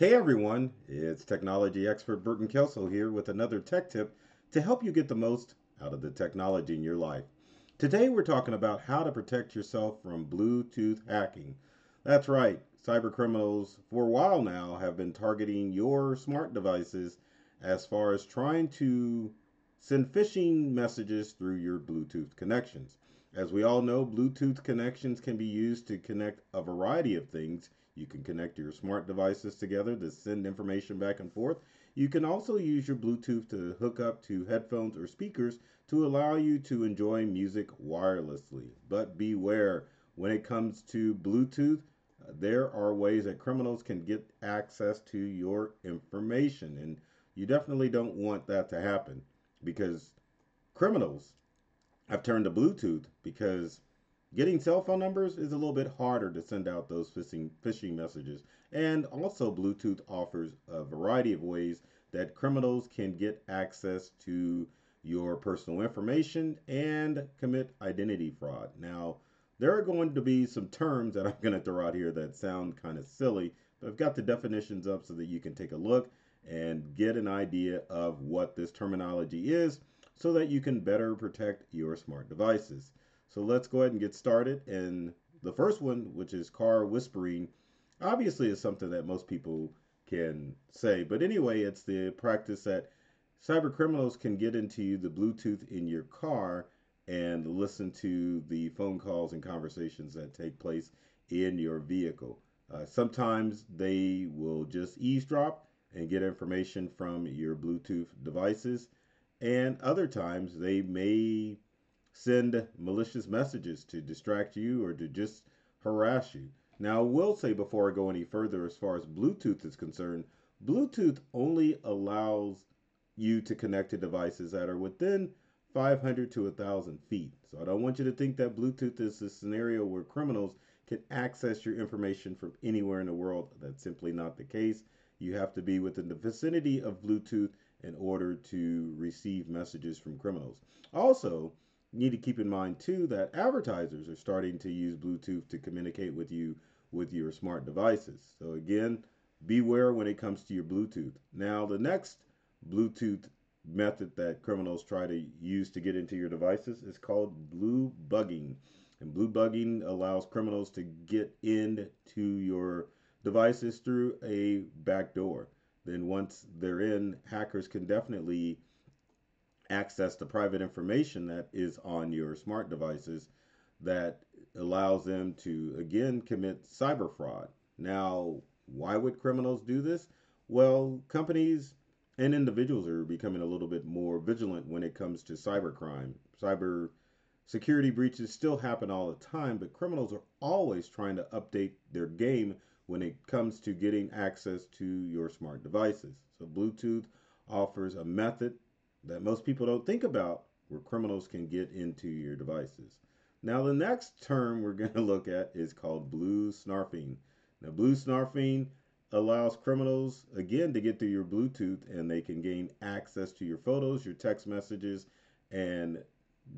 [0.00, 4.16] Hey everyone, it's technology expert Burton Kelso here with another tech tip
[4.50, 7.24] to help you get the most out of the technology in your life.
[7.76, 11.54] Today we're talking about how to protect yourself from Bluetooth hacking.
[12.02, 17.18] That's right, cyber criminals for a while now have been targeting your smart devices
[17.60, 19.30] as far as trying to
[19.80, 22.96] send phishing messages through your Bluetooth connections.
[23.34, 27.70] As we all know, Bluetooth connections can be used to connect a variety of things
[27.94, 31.58] you can connect your smart devices together to send information back and forth.
[31.94, 36.34] You can also use your Bluetooth to hook up to headphones or speakers to allow
[36.36, 38.70] you to enjoy music wirelessly.
[38.88, 41.82] But beware, when it comes to Bluetooth,
[42.28, 46.78] there are ways that criminals can get access to your information.
[46.78, 47.00] And
[47.34, 49.22] you definitely don't want that to happen
[49.62, 50.10] because
[50.74, 51.32] criminals
[52.10, 53.80] have turned to Bluetooth because
[54.32, 57.96] Getting cell phone numbers is a little bit harder to send out those phishing, phishing
[57.96, 58.44] messages.
[58.70, 64.68] And also, Bluetooth offers a variety of ways that criminals can get access to
[65.02, 68.70] your personal information and commit identity fraud.
[68.78, 69.16] Now,
[69.58, 72.36] there are going to be some terms that I'm going to throw out here that
[72.36, 75.72] sound kind of silly, but I've got the definitions up so that you can take
[75.72, 76.08] a look
[76.48, 79.80] and get an idea of what this terminology is
[80.20, 82.92] so that you can better protect your smart devices.
[83.28, 84.60] So let's go ahead and get started.
[84.68, 87.48] And the first one, which is car whispering,
[88.02, 89.72] obviously is something that most people
[90.06, 91.04] can say.
[91.04, 92.90] But anyway, it's the practice that
[93.42, 96.66] cyber criminals can get into the Bluetooth in your car
[97.08, 100.90] and listen to the phone calls and conversations that take place
[101.30, 102.38] in your vehicle.
[102.72, 108.88] Uh, sometimes they will just eavesdrop and get information from your Bluetooth devices,
[109.40, 111.58] and other times they may
[112.12, 115.44] send malicious messages to distract you or to just
[115.82, 116.48] harass you.
[116.78, 120.24] Now, I will say before I go any further, as far as Bluetooth is concerned,
[120.64, 122.66] Bluetooth only allows
[123.16, 125.30] you to connect to devices that are within
[125.72, 127.34] 500 to 1,000 feet.
[127.50, 130.54] So I don't want you to think that Bluetooth is a scenario where criminals
[130.86, 133.54] can access your information from anywhere in the world.
[133.60, 134.82] That's simply not the case.
[135.18, 137.52] You have to be within the vicinity of Bluetooth
[137.82, 140.62] in order to receive messages from criminals.
[140.92, 141.52] Also,
[141.92, 145.58] you need to keep in mind too that advertisers are starting to use Bluetooth to
[145.58, 146.54] communicate with you
[146.92, 148.34] with your smart devices.
[148.38, 149.04] So again,
[149.46, 151.14] beware when it comes to your Bluetooth.
[151.32, 152.18] Now, the next
[152.68, 153.24] Bluetooth
[153.64, 158.54] method that criminals try to use to get into your devices is called blue bugging.
[159.00, 161.88] And blue bugging allows criminals to get into
[162.20, 162.88] your
[163.24, 165.48] devices through a back door.
[165.84, 168.58] Then once they're in, hackers can definitely
[169.70, 173.28] access the private information that is on your smart devices
[173.80, 174.20] that
[174.56, 177.48] allows them to again commit cyber fraud.
[177.78, 180.08] Now, why would criminals do this?
[180.48, 181.74] Well, companies
[182.18, 186.14] and individuals are becoming a little bit more vigilant when it comes to cybercrime.
[186.40, 186.90] Cyber
[187.46, 192.06] security breaches still happen all the time, but criminals are always trying to update their
[192.06, 192.56] game
[192.90, 196.16] when it comes to getting access to your smart devices.
[196.36, 197.04] So, Bluetooth
[197.48, 198.54] offers a method
[199.04, 202.98] that most people don't think about where criminals can get into your devices.
[203.44, 207.14] Now, the next term we're going to look at is called blue snarfing.
[207.62, 208.66] Now, blue snarfing
[209.12, 213.58] allows criminals, again, to get through your Bluetooth and they can gain access to your
[213.58, 215.06] photos, your text messages,
[215.52, 216.02] and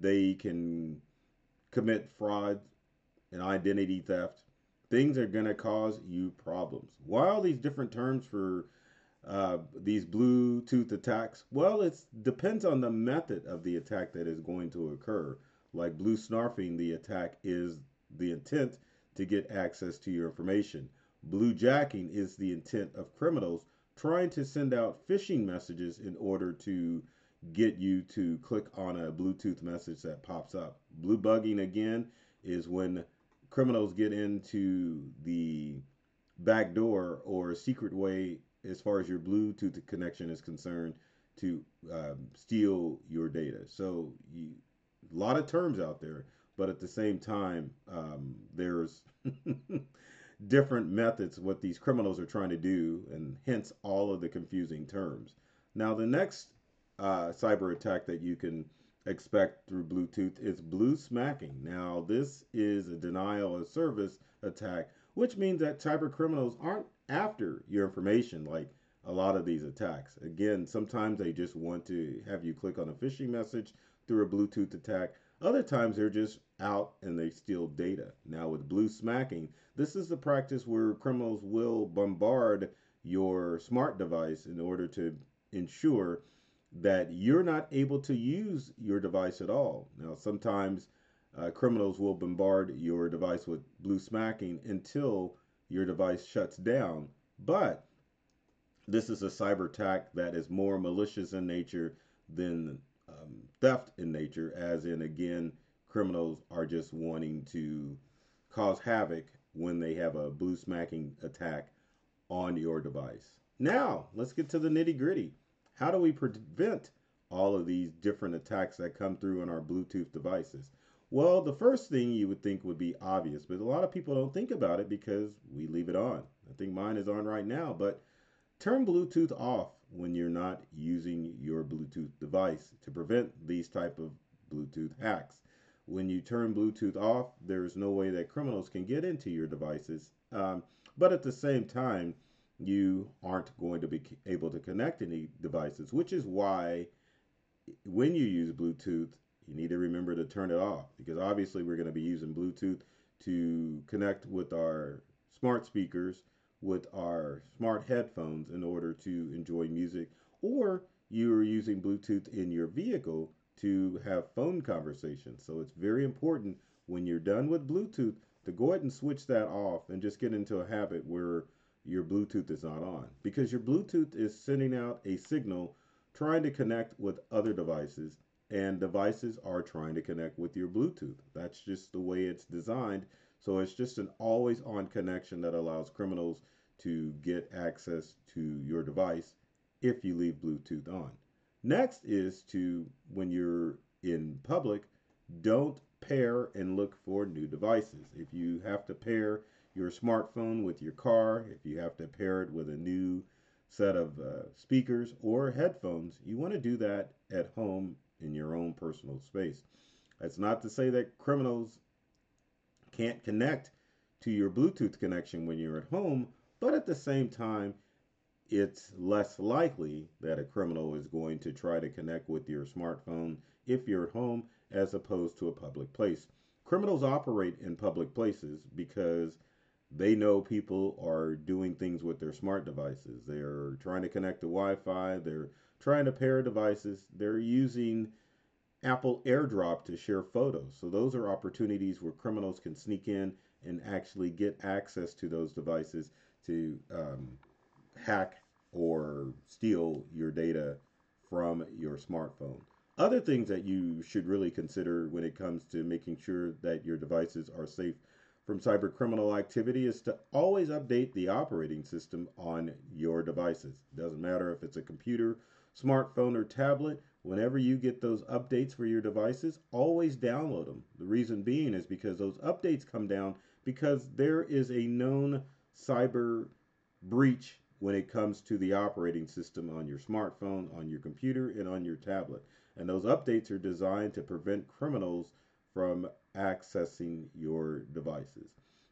[0.00, 1.00] they can
[1.70, 2.58] commit fraud
[3.30, 4.42] and identity theft.
[4.90, 6.90] Things are going to cause you problems.
[7.04, 8.66] While these different terms for
[9.26, 11.44] uh, these Bluetooth attacks?
[11.50, 15.36] Well, it depends on the method of the attack that is going to occur.
[15.72, 17.80] Like blue snarfing, the attack is
[18.18, 18.78] the intent
[19.16, 20.88] to get access to your information.
[21.24, 23.66] Blue jacking is the intent of criminals
[23.96, 27.02] trying to send out phishing messages in order to
[27.52, 30.78] get you to click on a Bluetooth message that pops up.
[30.98, 32.06] Blue bugging again
[32.44, 33.04] is when
[33.56, 35.76] criminals get into the
[36.40, 38.36] back door or secret way
[38.70, 40.92] as far as your Bluetooth connection is concerned
[41.36, 43.60] to um, steal your data.
[43.66, 44.50] So you,
[45.10, 46.26] a lot of terms out there,
[46.58, 49.00] but at the same time, um, there's
[50.48, 54.86] different methods what these criminals are trying to do, and hence all of the confusing
[54.86, 55.32] terms.
[55.74, 56.52] Now, the next
[56.98, 58.66] uh, cyber attack that you can
[59.06, 61.60] expect through Bluetooth is blue smacking.
[61.62, 67.62] Now, this is a denial of service attack, which means that cyber criminals aren't after
[67.68, 68.68] your information like
[69.04, 70.18] a lot of these attacks.
[70.18, 73.72] Again, sometimes they just want to have you click on a phishing message
[74.06, 75.14] through a Bluetooth attack.
[75.40, 78.12] Other times they're just out and they steal data.
[78.24, 82.70] Now, with blue smacking, this is the practice where criminals will bombard
[83.04, 85.14] your smart device in order to
[85.52, 86.22] ensure
[86.72, 89.88] that you're not able to use your device at all.
[89.98, 90.88] Now, sometimes
[91.38, 95.36] uh, criminals will bombard your device with blue smacking until
[95.68, 97.08] your device shuts down.
[97.38, 97.86] But
[98.88, 101.96] this is a cyber attack that is more malicious in nature
[102.34, 102.78] than
[103.08, 105.52] um, theft in nature, as in, again,
[105.88, 107.96] criminals are just wanting to
[108.50, 111.68] cause havoc when they have a blue smacking attack
[112.28, 113.30] on your device.
[113.58, 115.32] Now, let's get to the nitty gritty.
[115.76, 116.90] How do we prevent
[117.28, 120.72] all of these different attacks that come through on our Bluetooth devices?
[121.10, 124.14] Well, the first thing you would think would be obvious, but a lot of people
[124.14, 126.22] don't think about it because we leave it on.
[126.48, 128.02] I think mine is on right now, but
[128.58, 134.12] turn Bluetooth off when you're not using your Bluetooth device to prevent these type of
[134.50, 135.42] Bluetooth hacks.
[135.84, 140.10] When you turn Bluetooth off, there's no way that criminals can get into your devices.
[140.32, 140.62] Um,
[140.96, 142.14] but at the same time,
[142.58, 146.86] you aren't going to be able to connect any devices, which is why
[147.84, 149.10] when you use Bluetooth,
[149.46, 152.34] you need to remember to turn it off because obviously we're going to be using
[152.34, 152.80] Bluetooth
[153.24, 155.02] to connect with our
[155.38, 156.22] smart speakers,
[156.62, 160.08] with our smart headphones in order to enjoy music,
[160.42, 163.30] or you're using Bluetooth in your vehicle
[163.60, 165.42] to have phone conversations.
[165.44, 166.56] So it's very important
[166.86, 168.14] when you're done with Bluetooth
[168.44, 171.44] to go ahead and switch that off and just get into a habit where
[171.86, 175.76] your Bluetooth is not on because your Bluetooth is sending out a signal
[176.14, 178.18] trying to connect with other devices
[178.50, 181.18] and devices are trying to connect with your Bluetooth.
[181.34, 183.06] That's just the way it's designed.
[183.38, 186.42] So it's just an always on connection that allows criminals
[186.78, 189.34] to get access to your device
[189.82, 191.10] if you leave Bluetooth on.
[191.62, 194.82] Next is to, when you're in public,
[195.40, 198.06] don't pair and look for new devices.
[198.16, 199.42] If you have to pair
[199.76, 203.22] your smartphone with your car, if you have to pair it with a new
[203.68, 208.54] set of uh, speakers or headphones, you want to do that at home in your
[208.54, 209.64] own personal space.
[210.20, 211.78] That's not to say that criminals
[212.90, 213.70] can't connect
[214.22, 216.28] to your Bluetooth connection when you're at home,
[216.58, 217.74] but at the same time,
[218.48, 223.36] it's less likely that a criminal is going to try to connect with your smartphone
[223.66, 226.28] if you're at home as opposed to a public place.
[226.64, 229.38] Criminals operate in public places because
[229.90, 233.22] they know people are doing things with their smart devices.
[233.26, 235.50] They're trying to connect to Wi Fi, they're
[235.80, 238.08] trying to pair devices, they're using
[238.82, 240.76] Apple AirDrop to share photos.
[240.80, 243.32] So, those are opportunities where criminals can sneak in
[243.64, 246.12] and actually get access to those devices
[246.46, 247.28] to um,
[247.96, 248.36] hack
[248.72, 250.76] or steal your data
[251.28, 252.60] from your smartphone.
[252.98, 256.96] Other things that you should really consider when it comes to making sure that your
[256.96, 257.96] devices are safe
[258.46, 263.80] from cyber criminal activity is to always update the operating system on your devices.
[263.96, 265.38] Doesn't matter if it's a computer,
[265.76, 267.02] smartphone, or tablet.
[267.22, 270.84] Whenever you get those updates for your devices, always download them.
[270.96, 275.42] The reason being is because those updates come down because there is a known
[275.76, 276.46] cyber
[277.02, 281.68] breach when it comes to the operating system on your smartphone, on your computer, and
[281.68, 282.44] on your tablet.
[282.76, 285.32] And those updates are designed to prevent criminals
[285.76, 288.48] from accessing your devices.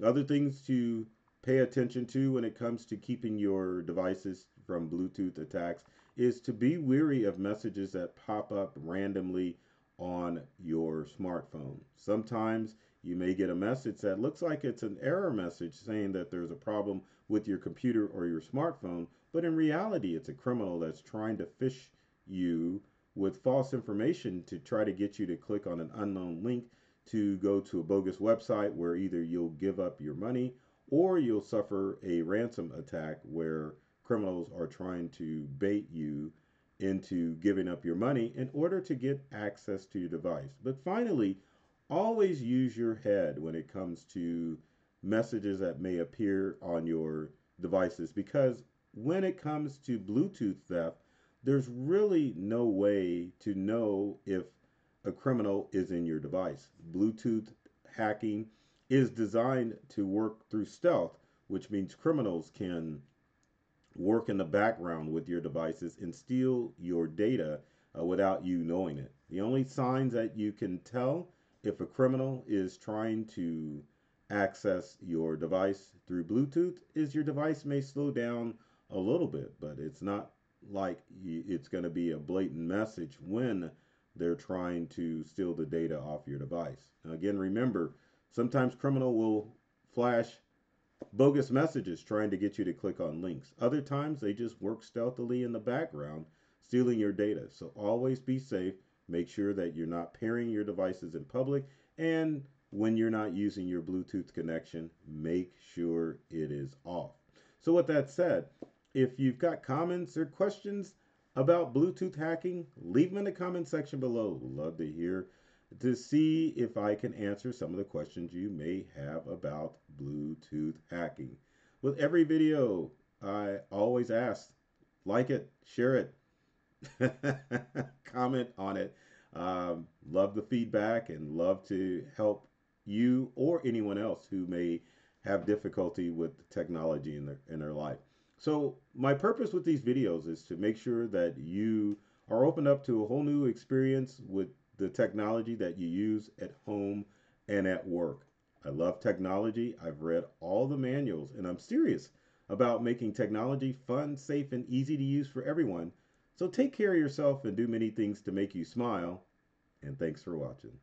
[0.00, 1.08] Other things to
[1.42, 5.82] pay attention to when it comes to keeping your devices from Bluetooth attacks
[6.16, 9.56] is to be weary of messages that pop up randomly
[9.98, 11.80] on your smartphone.
[11.96, 16.30] Sometimes you may get a message that looks like it's an error message saying that
[16.30, 20.78] there's a problem with your computer or your smartphone, but in reality, it's a criminal
[20.78, 21.88] that's trying to phish
[22.24, 22.80] you
[23.14, 26.64] with false information to try to get you to click on an unknown link
[27.06, 30.54] to go to a bogus website where either you'll give up your money
[30.90, 33.74] or you'll suffer a ransom attack where
[34.04, 36.32] criminals are trying to bait you
[36.80, 40.56] into giving up your money in order to get access to your device.
[40.62, 41.38] But finally,
[41.90, 44.58] always use your head when it comes to
[45.02, 48.62] messages that may appear on your devices because
[48.94, 51.02] when it comes to Bluetooth theft,
[51.42, 54.44] there's really no way to know if
[55.04, 56.68] a criminal is in your device.
[56.92, 57.48] Bluetooth
[57.96, 58.46] hacking
[58.88, 63.00] is designed to work through stealth, which means criminals can
[63.94, 67.60] work in the background with your devices and steal your data
[67.98, 69.12] uh, without you knowing it.
[69.30, 71.28] The only signs that you can tell
[71.62, 73.82] if a criminal is trying to
[74.30, 78.54] access your device through Bluetooth is your device may slow down
[78.90, 80.32] a little bit, but it's not
[80.70, 83.70] like it's going to be a blatant message when
[84.16, 86.90] they're trying to steal the data off your device.
[87.04, 87.94] Now, again, remember,
[88.30, 89.54] sometimes criminal will
[89.94, 90.38] flash
[91.12, 93.52] bogus messages trying to get you to click on links.
[93.60, 96.26] Other times they just work stealthily in the background,
[96.60, 97.48] stealing your data.
[97.48, 98.74] So always be safe.
[99.08, 101.64] Make sure that you're not pairing your devices in public.
[101.96, 107.12] And when you're not using your Bluetooth connection, make sure it is off.
[107.60, 108.46] So, with that said,
[108.94, 110.94] if you've got comments or questions
[111.36, 114.40] about Bluetooth hacking, leave them in the comment section below.
[114.42, 115.28] Love to hear
[115.80, 120.76] to see if I can answer some of the questions you may have about Bluetooth
[120.90, 121.36] hacking.
[121.82, 122.90] With every video,
[123.22, 124.50] I always ask
[125.04, 126.14] like it, share it,
[128.04, 128.94] comment on it.
[129.34, 132.48] Um, love the feedback and love to help
[132.84, 134.80] you or anyone else who may
[135.24, 137.98] have difficulty with technology in their in their life.
[138.38, 142.84] So my purpose with these videos is to make sure that you are opened up
[142.86, 147.04] to a whole new experience with the technology that you use at home
[147.48, 148.26] and at work.
[148.64, 149.74] I love technology.
[149.82, 152.10] I've read all the manuals and I'm serious
[152.48, 155.92] about making technology fun, safe, and easy to use for everyone.
[156.36, 159.24] So take care of yourself and do many things to make you smile.
[159.82, 160.78] And thanks for watching.